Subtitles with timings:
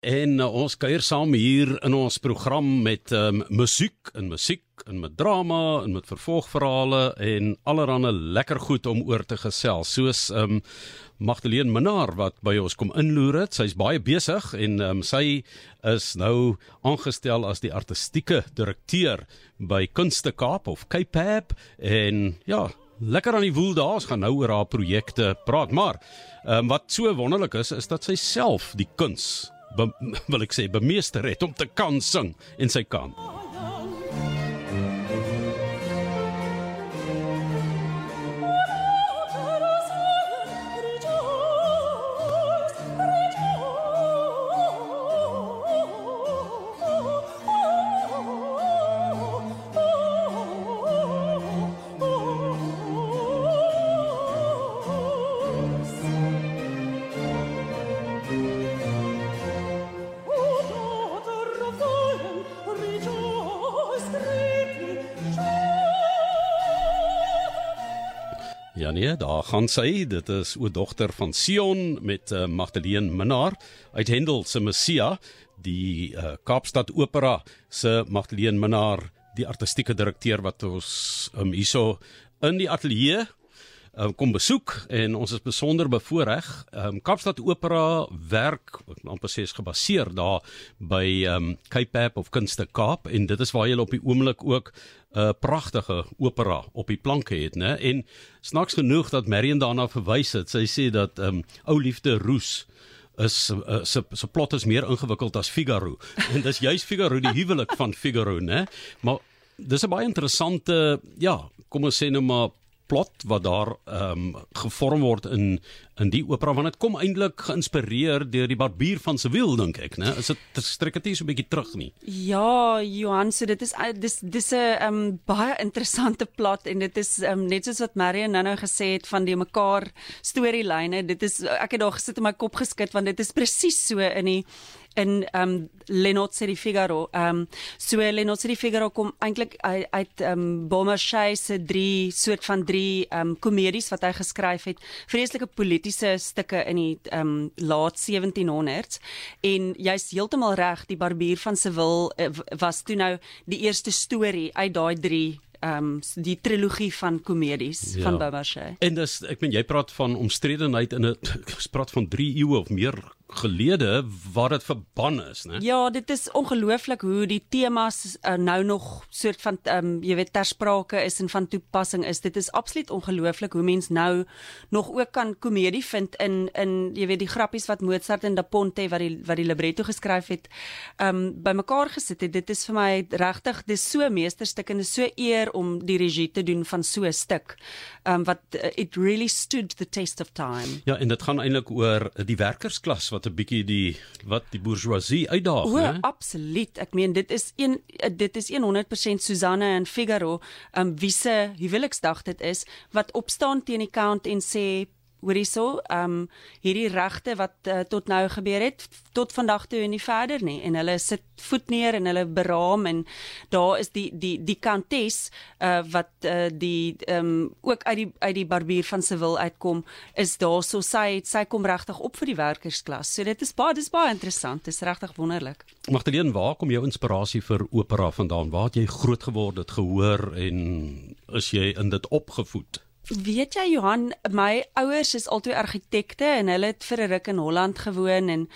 [0.00, 4.96] En uh, ons kuier saam hier in ons program met um, musiek en musiek en
[5.02, 9.92] met drama en met vervolgverhale en allerlei lekker goed om oor te gesels.
[9.92, 10.62] Soos um
[11.20, 13.60] Magdalene Minnar wat by ons kom inloer het.
[13.60, 15.42] Sy's baie besig en um, sy
[15.84, 19.26] is nou aangestel as die artistieke direkteur
[19.60, 22.70] by Kunste Kaap of KPAP en ja,
[23.04, 24.00] lekker aan die woel daar.
[24.00, 26.00] Ons gaan nou oor haar projekte praat, maar
[26.48, 29.88] um, wat so wonderlik is is dat sy self die kuns be,
[30.32, 33.14] wil ek sê bemeester het om te kan sing en sy kan.
[68.90, 70.02] Ja nee, daar gaan sy.
[70.10, 73.54] Dit is o dogter van Sion met uh, Magdalene Minnar
[73.92, 75.12] uit Hendel se Messia,
[75.62, 77.36] die uh, Kaapstad Opera
[77.68, 79.04] se Magdalene Minnar,
[79.38, 82.00] die artistieke direkteur wat ons um, hierso
[82.42, 83.28] in die ateljee
[83.96, 86.46] um, kom besoek en ons is besonder bevoorreg.
[86.72, 90.44] Um, Kaapstad Opera werk, ek moet amper sê is gebaseer daar
[90.78, 94.72] by um, Cape of Kunste Kaap en dit is waar jy op die oomblik ook
[95.10, 97.74] 'n uh, pragtige opera op die planke het, né?
[97.82, 98.06] En
[98.40, 100.50] snaaks genoeg dat Marion daarna verwys het.
[100.50, 102.66] Sy sê dat um, Ou Liefde Roos
[103.18, 105.98] is uh, se se plot is meer ingewikkeld as Figaro.
[106.34, 108.66] En dis juist Figaro die huwelik van Figaro, né?
[109.00, 109.18] Maar
[109.56, 112.48] dis 'n baie interessante ja, kom ons sê nou maar
[112.90, 115.60] plot wat daar ehm um, gevorm word in
[116.00, 119.98] in die opera want dit kom eintlik geïnspireer deur die barbier van Seville dink ek,
[120.00, 120.14] né?
[120.20, 121.92] Is dit strek dit so 'n bietjie terug nie?
[122.04, 126.96] Ja, Johan, so dit is dis dis 'n ehm um, baie interessante plot en dit
[126.96, 129.90] is ehm um, net soos wat Marion nou-nou gesê het van die mekaar
[130.22, 131.06] storielyne.
[131.06, 133.98] Dit is ek het daar gesit in my kop geskit want dit is presies so
[133.98, 134.44] in die
[134.94, 137.08] in ehm um, Lenotse di Figaro.
[137.10, 139.56] Ehm um, so Lenotse di Figaro kom eintlik
[139.90, 144.64] uit ehm um, Beaumarchais se drie soort van drie ehm um, komedies wat hy geskryf
[144.64, 144.78] het.
[145.06, 149.00] Vreeslike politiese stukke in die ehm um, laat 1700s
[149.40, 154.50] en jy's heeltemal reg, die Barbier van Seville uh, was toe nou die eerste storie
[154.54, 158.02] uit daai drie ehm um, die trilogie van komedies ja.
[158.02, 158.76] van Beaumarchais.
[158.80, 161.16] En dis ek meen jy praat van omstredenheid in 'n
[161.70, 162.96] praat van 3 eeue of meer
[163.30, 165.58] gelede waar dit verban is, né?
[165.62, 170.14] Ja, dit is ongelooflik hoe die temas uh, nou nog soort van ehm um, jy
[170.18, 172.20] weet ter sprake is en van toepassing is.
[172.20, 174.24] Dit is absoluut ongelooflik hoe mens nou
[174.70, 178.42] nog ook kan komedie vind in in jy weet die grappies wat Mozart en Da
[178.42, 180.48] Ponte wat die wat die libretto geskryf het,
[180.96, 182.32] ehm um, bymekaar gesit het.
[182.32, 186.30] Dit is vir my regtig dis so meesterstuk en dis so eer om die regie
[186.30, 187.56] te doen van so 'n stuk.
[188.02, 190.80] Ehm um, wat uh, it really stood the test of time.
[190.84, 195.28] Ja, en dit gaan eintlik oor die werkersklas wat 'n bietjie die wat die bourgeoisie
[195.30, 196.00] uitdaag, o, hè?
[196.00, 196.78] Absoluut.
[196.78, 197.82] Ek meen dit is een
[198.16, 200.40] dit is 100% Susanne en Figaro,
[200.76, 204.86] um wie se huweliksdag dit is wat opstaan teen die count en sê
[205.20, 206.28] hoorie so, ehm um,
[206.60, 210.60] hierdie regte wat uh, tot nou gebeur het tot vandag toe en nie verder nie
[210.66, 213.04] en hulle sit voet neer en hulle beraam en
[213.54, 218.08] daar is die die die kantes uh, wat uh, die ehm um, ook uit die
[218.18, 222.32] uit die barbier van Seville uitkom is daar so sy sy kom regtig op vir
[222.32, 223.14] die werkersklas.
[223.14, 224.64] So dit is baie dis baie interessant.
[224.64, 225.64] Dit is regtig wonderlik.
[225.90, 228.50] Magdalene, waar kom jou inspirasie vir opera vandaan?
[228.50, 232.82] Waar het jy groot geword, dit gehoor en is jy in dit opgevoed?
[233.10, 237.42] Weet jy Johan, my ouers is albei argitekte en hulle het vir 'n ruk in
[237.42, 238.48] Holland gewoon en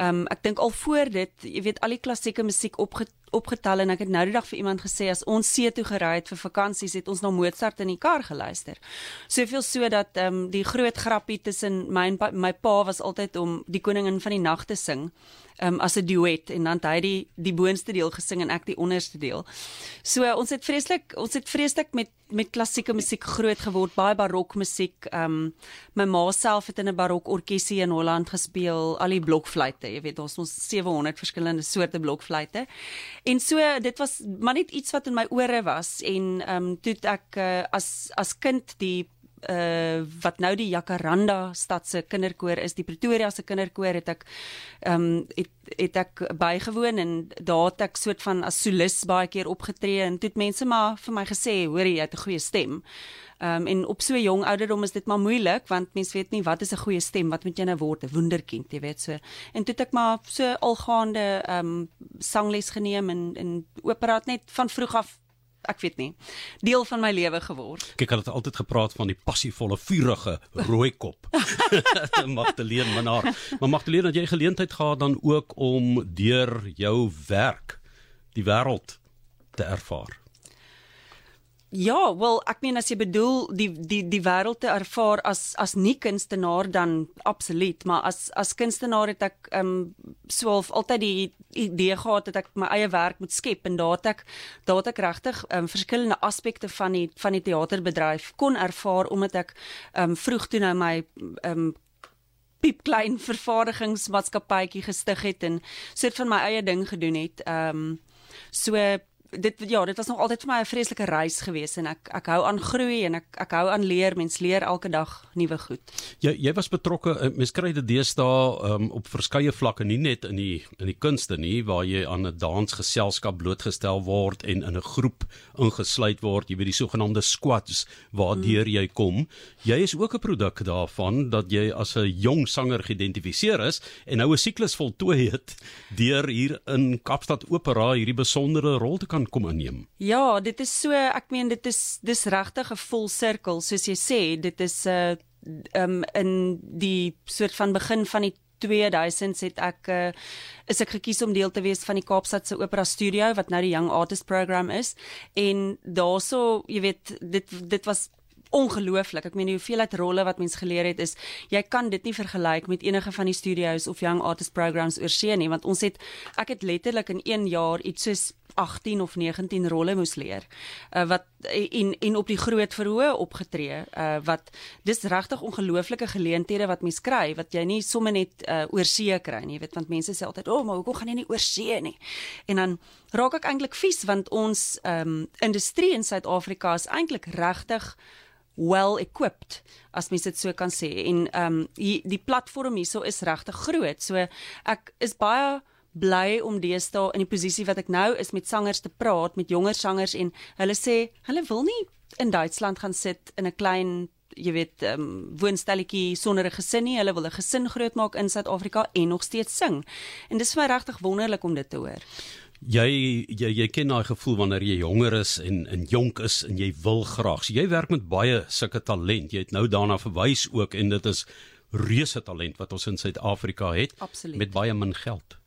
[0.00, 3.92] um, ek dink al voor dit, jy weet al die klassieke musiek opge opgetel en
[3.94, 6.40] ek het nou die dag vir iemand gesê as ons see toe gery het vir
[6.42, 8.76] vakansies het ons na Mozart in die kar geluister.
[9.24, 13.00] Soveel so dat ehm um, die groot grappie tussen my en pa, my pa was
[13.00, 15.08] altyd om die koningin van die nag te sing
[15.62, 18.66] um, as 'n duet en dan het hy die die boonste deel gesing en ek
[18.66, 19.46] die onderste deel.
[20.02, 24.54] So ons het vreeslik ons het vreeslik met met klassieke musiek groot geword, baie barok
[24.54, 25.06] musiek.
[25.12, 25.54] Um
[25.92, 29.20] my ma self het in 'n barok orkesie in Holland gespeel, al die
[29.82, 32.66] blokfluitte, jy weet ons ons 700 verskillende soorte blokfluitte.
[33.24, 36.96] En so dit was maar net iets wat in my ore was en um toe
[37.02, 39.08] ek uh, as as kind die
[39.50, 44.24] uh wat nou die Jacaranda stad se kinderkoor is, die Pretoria se kinderkoor het ek
[44.80, 49.28] ehm um, het het ek bygewoon en daar het ek soort van as solis baie
[49.30, 52.38] keer opgetree en toe het mense maar vir my gesê, hoor jy het 'n goeie
[52.38, 52.82] stem.
[53.38, 56.42] Ehm um, en op so jong ouderdom is dit maar moeilik want mense weet nie
[56.42, 59.12] wat is 'n goeie stem, wat moet jy nou word, 'n wonderkind, jy weet so.
[59.52, 64.26] En toe het ek maar so algaande ehm um, sangles geneem en en opera het
[64.26, 65.18] net van vroeg af
[65.70, 66.10] ek weet nie
[66.60, 67.92] deel van my lewe geword.
[67.96, 70.38] Kyk, hulle het altyd gepraat van die passievolle, vurige
[70.68, 71.28] rooi kop.
[72.38, 73.28] Magdalene Minnar.
[73.60, 77.78] Maar Magdalene, het jy geleentheid gehad dan ook om deur jou werk
[78.36, 78.98] die wêreld
[79.56, 80.21] te ervaar?
[81.72, 85.72] Ja, wel ek meen as jy bedoel die die die wêreld te ervaar as as
[85.72, 89.94] nie kunstenaar dan absoluut, maar as as kunstenaar het ek ehm um,
[90.28, 91.32] swaalf altyd die
[91.64, 94.20] idee gehad dat ek my eie werk moet skep en daar het ek
[94.68, 99.08] daar het ek regtig ehm um, verskillende aspekte van die van die teaterbedryf kon ervaar
[99.08, 100.92] omdat ek ehm um, vroeg toe nou my
[101.40, 101.72] ehm um,
[102.60, 105.62] piep klein vervaardigingsmaatskappytjie gestig het en
[105.94, 107.40] soort van my eie ding gedoen het.
[107.48, 108.00] Ehm um,
[108.50, 108.76] so
[109.40, 112.26] dit ja, dit was nog altyd vir my 'n vreeslike reis gewees en ek ek
[112.26, 114.16] hou aan groei en ek ek hou aan leer.
[114.16, 115.80] Mens leer elke dag nuwe goed.
[116.20, 120.24] Jy jy was betrokke eh, mens kry dit deesdae um, op verskeie vlakke, nie net
[120.24, 124.76] in die in die kunste nie waar jy aan 'n dansgeselskap blootgestel word en in
[124.76, 125.24] 'n groep
[125.58, 129.28] ingesluit word, jy weet die sogenaamde squads waardeur jy kom.
[129.64, 134.18] Jy is ook 'n produk daarvan dat jy as 'n jong sanger geïdentifiseer is en
[134.18, 135.54] nou 'n siklus voltooi het
[135.96, 139.86] deur hier in Kaapstad Opera hierdie besondere rol te kan kan kom inneem.
[139.96, 143.96] Ja, dit is so, ek meen dit is dis regtig 'n vol sirkel soos jy
[143.96, 149.58] sê, dit is 'n uh, um, in die soort van begin van die 2000s het
[149.58, 150.10] ek uh,
[150.70, 153.72] is ek gekies om deel te wees van die Kaapstadse Opera Studio wat nou die
[153.74, 154.94] Young Artist Program is
[155.34, 158.08] en daaroor jy weet dit dit was
[158.52, 159.26] ongelooflik.
[159.28, 161.16] Ek meen die hoeveelheid rolle wat mens geleer het is
[161.52, 165.12] jy kan dit nie vergelyk met enige van die studios of young artist programs oor
[165.12, 165.98] see nie want ons het
[166.40, 170.46] ek het letterlik in 1 jaar iets soos 18 of 19 rolle moes leer.
[170.90, 173.82] Uh wat en en op die groot verhoë opgetree.
[173.96, 174.50] Uh wat
[174.82, 179.18] dis regtig ongelooflike geleenthede wat mens kry wat jy nie sommer net uh oor see
[179.20, 179.56] kry nie.
[179.56, 181.80] Jy weet want mense sê altyd, "O, oh, maar hoekom gaan jy nie oor see
[181.80, 181.98] nie?"
[182.46, 182.78] En dan
[183.10, 187.96] raak ek eintlik vies want ons um industrie in Suid-Afrika is eintlik regtig
[188.54, 189.62] well equipped
[189.92, 190.90] as mens dit so kan sê.
[191.06, 194.02] En ehm um, die, die platform hierso is regtig groot.
[194.02, 194.26] So
[194.64, 195.60] ek is baie
[195.92, 199.50] bly om deesdae in die posisie wat ek nou is met sangers te praat met
[199.52, 201.82] jonger sangers en hulle sê hulle wil nie
[202.20, 206.96] in Duitsland gaan sit in 'n klein jy weet um, woonstelletjie sonder 'n gesin nie.
[206.96, 209.84] Hulle wil 'n gesin grootmaak in Suid-Afrika en nog steeds sing.
[210.30, 212.00] En dis vir my regtig wonderlik om dit te hoor
[212.62, 216.58] Jy jy jy ken daai gevoel wanneer jy jonger is en en jonk is en
[216.58, 217.42] jy wil graag.
[217.44, 219.32] So jy werk met baie sulke talent.
[219.32, 221.24] Jy het nou daarna verwys ook en dit is
[221.72, 224.36] reuse talent wat ons in Suid-Afrika het Absoluut.
[224.36, 225.38] met baie min geld.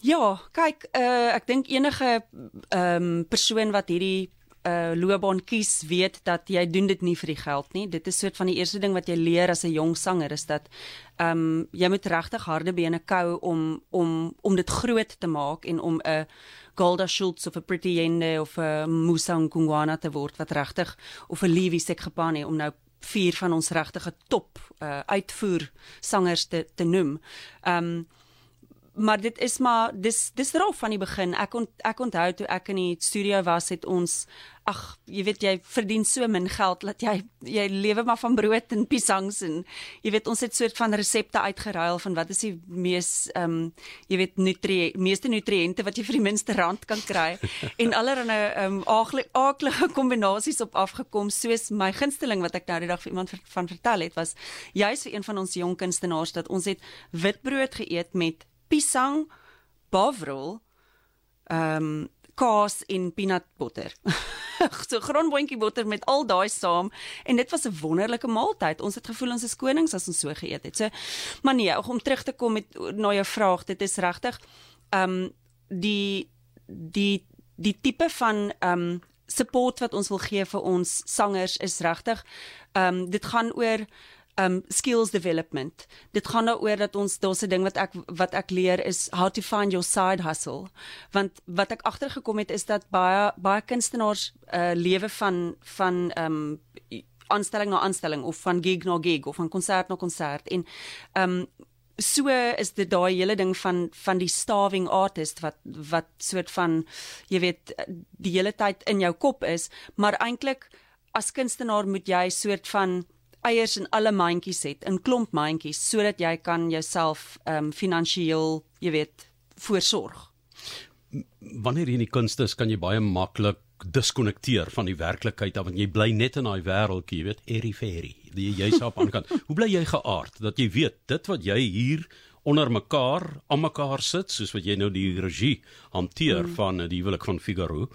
[0.00, 2.22] Ja, kyk, uh, ek dink enige
[2.70, 4.30] ehm um, persoon wat hierdie
[4.68, 7.86] uh loopbaan kies, weet dat jy doen dit nie vir die geld nie.
[7.88, 10.46] Dit is soort van die eerste ding wat jy leer as 'n jong sanger is
[10.46, 10.68] dat
[11.16, 15.64] ehm um, jy moet regtig harde bene kou om om om dit groot te maak
[15.64, 16.26] en om 'n
[16.74, 20.98] Golda Schultz of 'n Pretty Yende of 'n Musa Ngwana te word wat regtig
[21.28, 25.70] of 'n Levi Sekgapane om nou vier van ons regtige top uh uitvoer
[26.00, 27.20] sangers te te noem.
[27.62, 28.06] Ehm um,
[28.94, 31.34] maar dit is maar dis dis rof van die begin.
[31.34, 34.26] Ek ont, ek onthou toe ek in die studio was het ons
[34.68, 37.14] ag, jy weet jy verdien so min geld dat jy
[37.48, 39.60] jy lewe maar van brood en piesangs en
[40.04, 43.72] jy weet ons het soort van resepte uitgeruil van wat is die mees ehm um,
[44.12, 47.38] jy weet nutrie meeste nutriënte wat jy vir die minste rand kan kry
[47.82, 52.92] en allerlei ehm um, aaklige kombinasies op afgekom soos my gunsteling wat ek nou die
[52.92, 54.36] dag vir iemand van vertel het was
[54.76, 56.84] juis vir een van ons jong kunstenaars dat ons het
[57.16, 59.26] witbrood geëet met piesang,
[59.90, 60.58] bavrol,
[61.50, 62.08] ehm um,
[62.40, 63.92] kaas en peanut butter.
[64.88, 66.88] so grondboontjie botter met al daai saam
[67.24, 68.80] en dit was 'n wonderlike maaltyd.
[68.80, 70.76] Ons het gevoel ons is konings as ons so geëet het.
[70.76, 70.88] So
[71.42, 74.40] maar nee, om terug te kom met na jou vraag, dit is regtig
[74.90, 75.32] ehm um,
[75.68, 76.30] die
[76.66, 81.78] die die tipe van ehm um, support wat ons wil gee vir ons sangers is
[81.78, 82.24] regtig
[82.72, 83.86] ehm um, dit gaan oor
[84.44, 85.86] um skills development.
[86.16, 89.28] Dit gaan daaroor dat ons daar's 'n ding wat ek wat ek leer is how
[89.28, 90.68] to find your side hustle.
[91.12, 96.60] Want wat ek agtergekom het is dat baie baie kunstenaars uh lewe van van um
[97.26, 100.66] aanstelling na aanstelling of van gig na gig of van konsert na konsert en
[101.12, 101.46] um
[102.00, 102.28] so
[102.58, 105.56] is dit daai hele ding van van die starving artist wat
[105.90, 106.84] wat soort van
[107.28, 107.74] jy weet
[108.18, 110.68] die hele tyd in jou kop is, maar eintlik
[111.12, 113.02] as kunstenaar moet jy soort van
[113.46, 118.60] eiers in alle mandjies het, in klomp mandjies sodat jy kan jouself ehm um, finansiëel,
[118.84, 119.26] jy weet,
[119.60, 120.28] voorsorg.
[121.40, 125.68] Wanneer jy in die kunste is, kan jy baie maklik diskonnekteer van die werklikheid af
[125.68, 128.14] want jy bly net in daai wêreldjie, jy weet, fairy.
[128.34, 129.30] Jy jy's op aan kant.
[129.48, 132.04] Hoe bly jy geaard dat jy weet dit wat jy hier
[132.42, 135.60] onder mekaar aan mekaar sit soos wat jy nou die regie
[135.92, 136.54] hanteer mm.
[136.56, 137.88] van die huwelik van Figaro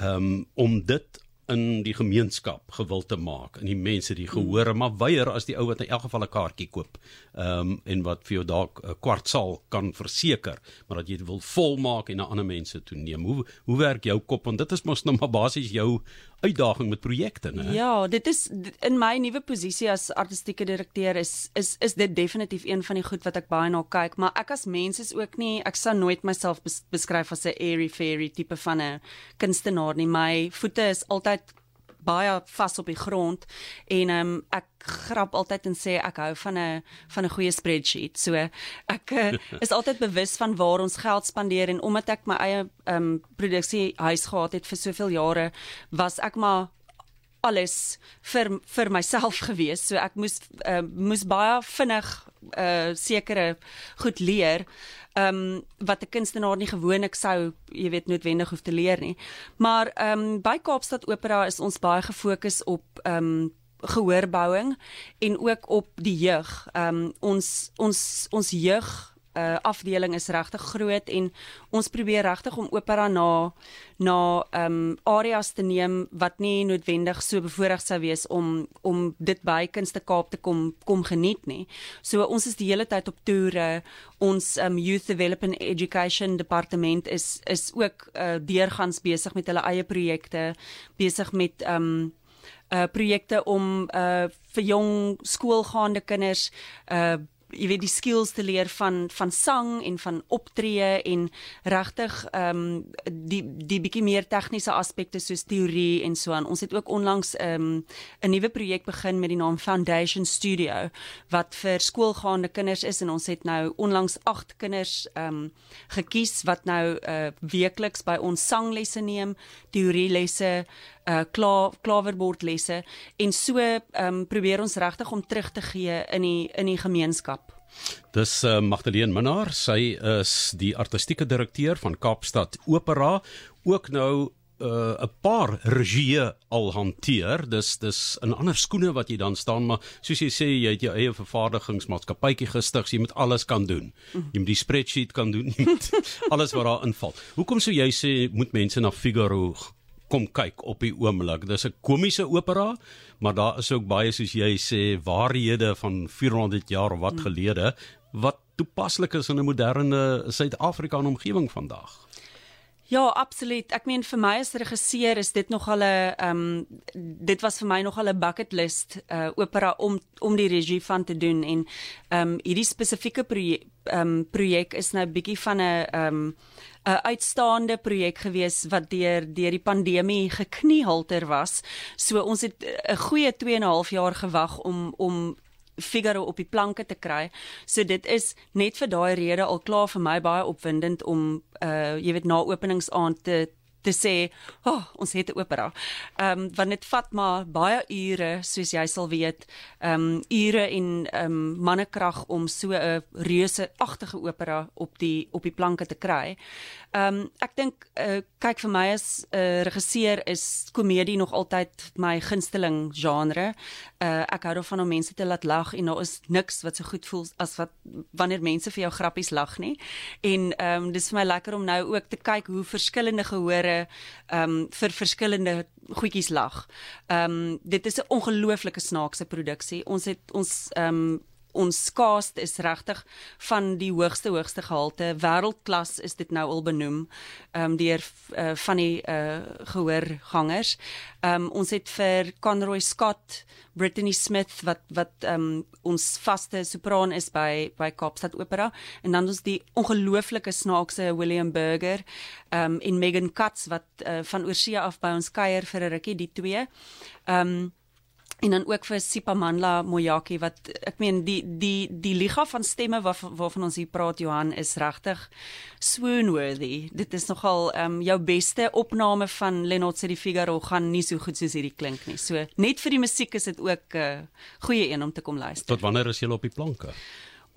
[0.00, 4.96] um, om dit in die gemeenskap gewil te maak en die mense die gehore maar
[5.00, 6.98] weier as die ou wat in elk geval 'n kaartjie koop.
[7.34, 11.26] Ehm um, en wat vir jou dalk 'n kwartsaal kan verseker, maar dat jy dit
[11.26, 13.24] wil volmaak en na ander mense toe neem.
[13.24, 16.00] Hoe hoe werk jou kop want dit is mos nou maar basies jou
[16.40, 17.72] uitdaging met projekte, né?
[17.72, 18.48] Ja, dit is
[18.80, 23.04] in my nuwe posisie as artistieke direkteur is is is dit definitief een van die
[23.04, 25.94] goed wat ek baie na kyk, maar ek as mens is ook nie ek sou
[25.96, 29.00] nooit myself bes, beskryf as 'n airy fairy tipe van 'n
[29.36, 30.06] kunstenaar nie.
[30.06, 31.42] My voete is altyd
[32.04, 33.46] baie vas op die grond
[33.86, 36.82] en um, ek grap altyd en sê ek hou van 'n
[37.14, 38.18] van 'n goeie spreadsheet.
[38.18, 42.36] So ek uh, is altyd bewus van waar ons geld spandeer en omdat ek my
[42.36, 45.52] eie um, produksie huis gehad het vir soveel jare,
[45.90, 46.68] was ek maar
[47.40, 47.98] alles
[48.32, 49.86] vir vir myself gewees.
[49.88, 52.08] So ek moes uh, moes baie vinnig
[52.56, 53.56] uh, sekere
[54.02, 54.66] goed leer
[55.18, 59.16] ehm um, wat 'n kunstenaar nie gewoonlik sou, jy weet, noodwendig hoef te leer nie.
[59.56, 64.78] Maar ehm um, by Kaapstad Opera is ons baie gefokus op ehm um, gehoorbouing
[65.18, 66.68] en ook op die jeug.
[66.72, 71.30] Ehm um, ons ons ons jeug uh, afdeling is regtig groot en
[71.70, 73.52] ons probeer regtig om opera na
[74.00, 79.14] na ehm um, areas te neem wat nie noodwendig so bevoordeel sou wees om om
[79.18, 81.66] dit by Kunste Kaap te kom kom geniet nie.
[82.02, 83.82] So ons is die hele tyd op toere.
[84.18, 89.84] Ons um, Youth Development Education departement is is ook uh, deurgangs besig met hulle eie
[89.84, 90.54] projekte,
[90.96, 92.12] besig met ehm um,
[92.70, 96.50] uh projekte om uh vir jong skoolgaande kinders
[96.86, 97.18] uh
[97.52, 101.28] jy weet die skills te leer van van sang en van optree en
[101.62, 106.46] regtig ehm um, die die bietjie meer tegniese aspekte soos teorie en so aan.
[106.46, 107.84] Ons het ook onlangs ehm um,
[108.20, 110.90] 'n nuwe projek begin met die naam Foundation Studio
[111.28, 115.52] wat vir skoolgaande kinders is en ons het nou onlangs 8 kinders ehm um,
[115.88, 119.36] gekies wat nou uh, weekliks by ons sanglesse neem,
[119.70, 120.66] teorielesse
[121.08, 122.82] uh kla klaverbordlesse
[123.16, 126.78] en so ehm um, probeer ons regtig om terug te gee in die in die
[126.78, 127.39] gemeenskap.
[128.12, 133.20] Dis uh, Magdalene Minnar, sy is die artistieke direkteur van Kaapstad Opera,
[133.64, 137.48] ook nou uh 'n paar regieë al hanteer.
[137.48, 140.80] Dis dis 'n ander skoene wat jy dan staan, maar soos jy sê, jy het
[140.82, 143.92] jou eie vervaardigingsmaatskappytjie gestig, so jy moet alles kan doen.
[144.12, 145.90] Jy moet die spreadsheet kan doen, jy moet
[146.30, 147.14] alles wat daar inval.
[147.34, 149.54] Hoekom sou jy sê moet mense na Figaro
[150.10, 151.46] kom kyk op die oomblik.
[151.46, 152.76] Dis 'n komiese opera,
[153.18, 157.22] maar daar is ook baie soos jy sê waarhede van 400 jaar of wat hmm.
[157.22, 157.74] gelede
[158.12, 162.10] wat toepaslik is in 'n moderne Suid-Afrika omgewing vandag.
[162.90, 163.70] Ja, absoluut.
[163.70, 166.66] Ek meen vir my as regisseur is dit nog al 'n ehm um,
[167.30, 170.82] dit was vir my nog al 'n bucket list uh opera om om die regie
[170.82, 171.66] van te doen en
[172.08, 176.36] ehm um, hierdie spesifieke projek ehm um, projek is nou bietjie van 'n ehm um,
[176.84, 181.62] 'n uitstaande projek gewees wat deur deur die pandemie gekniehalter was.
[181.96, 185.36] So ons het 'n goeie 2 en 'n half jaar gewag om om
[185.80, 187.30] Figaro op die planke te kry.
[187.66, 191.96] So dit is net vir daai rede al klaar vir my baie opwindend om uh
[191.96, 193.48] jy weet na openingsaand te
[193.82, 194.30] te sê,
[194.64, 195.72] "Oh, ons het 'n opera."
[196.16, 199.46] Ehm um, want dit vat maar baie ure, soos jy sal weet,
[199.78, 205.42] ehm um, ure en ehm um, mannekrag om so 'n reuse-agtige opera op die op
[205.42, 206.36] die planke te kry.
[206.90, 211.32] Ehm um, ek dink uh, kyk vir my as 'n uh, regisseur is komedie nog
[211.32, 213.54] altyd my gunsteling genre.
[213.98, 216.84] Uh, ek hou daarvan om mense te laat lag en daar is niks wat so
[216.84, 217.70] goed voel as wat
[218.10, 219.78] wanneer mense vir jou grappies lag nie.
[220.20, 223.69] En ehm um, dis vir my lekker om nou ook te kyk hoe verskillende gehore
[223.70, 223.88] maniere
[224.26, 225.66] ehm um, vir verskillende
[225.98, 226.66] goedjies lag.
[227.06, 229.84] Ehm um, dit is 'n ongelooflike snaakse produksie.
[229.86, 231.20] Ons het ons ehm um,
[231.52, 233.02] ons cast is regtig
[233.48, 236.98] van die hoogste hoogste gehalte wêreldklas is dit nou al benoem
[237.52, 238.02] um, deur
[238.36, 239.40] uh, van die uh,
[239.72, 240.76] gehoorgangers.
[241.26, 243.44] Um, ons het vir Conroy Scott,
[243.78, 248.70] Brittany Smith wat wat um, ons vaste sopran is by by Kaapstad Opera
[249.02, 252.04] en dan ons die ongelooflike snaakse William Burger
[252.50, 256.16] um, en Megan Katz wat uh, van Oorsee af by ons kuier vir 'n rukkie
[256.16, 256.66] die twee.
[257.26, 257.70] Ehm um,
[258.40, 263.02] en dan ook vir Sipamandla Moyaki wat ek meen die die die liga van stemme
[263.04, 265.28] waar, waarvan ons hier praat Johan is regtig
[265.78, 266.88] swoonworthy.
[266.92, 271.02] Dit is nogal ehm um, jou beste opname van Lenot se die Figaro gaan nie
[271.02, 272.16] so goed soos hierdie klink nie.
[272.16, 274.20] So net vir die musiek is dit ook 'n uh,
[274.60, 275.66] goeie een om te kom luister.
[275.66, 276.94] Tot wanneer is julle op die planke?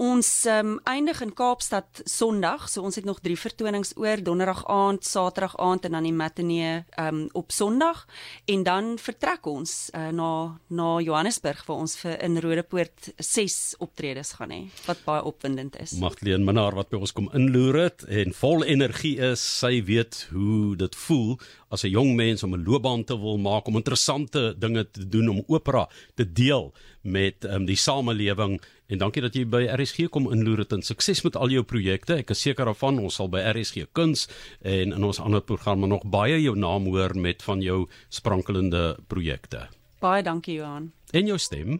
[0.02, 5.06] Ons um, eindig in Kaapstad Sondag, so ons het nog 3 vertonings oor, Donderdag aand,
[5.06, 8.08] Saterdag aand en dan die matinee um, op Sondag
[8.50, 10.32] en dan vertrek ons uh, na
[10.74, 15.94] na Johannesburg waar ons vir in Rodepoort 6 optredes gaan hê wat baie opwindend is.
[16.02, 20.74] Magdalene Minnar wat by ons kom inloer het en vol energie is, sy weet hoe
[20.80, 21.38] dit voel
[21.74, 25.30] as 'n jong mens om 'n loopbaan te wil maak, om interessante dinge te doen,
[25.30, 28.62] om opera te deel met um, die samelewing
[28.94, 32.20] En dankie dat jy by RSG kom inloer het en sukses met al jou projekte.
[32.22, 34.28] Ek is seker daarvan ons sal by RSG Kuns
[34.62, 39.66] en in ons ander programme nog baie jou naam hoor met van jou sprankelende projekte.
[40.04, 40.92] Baie dankie Johan.
[41.10, 41.80] En jou stem.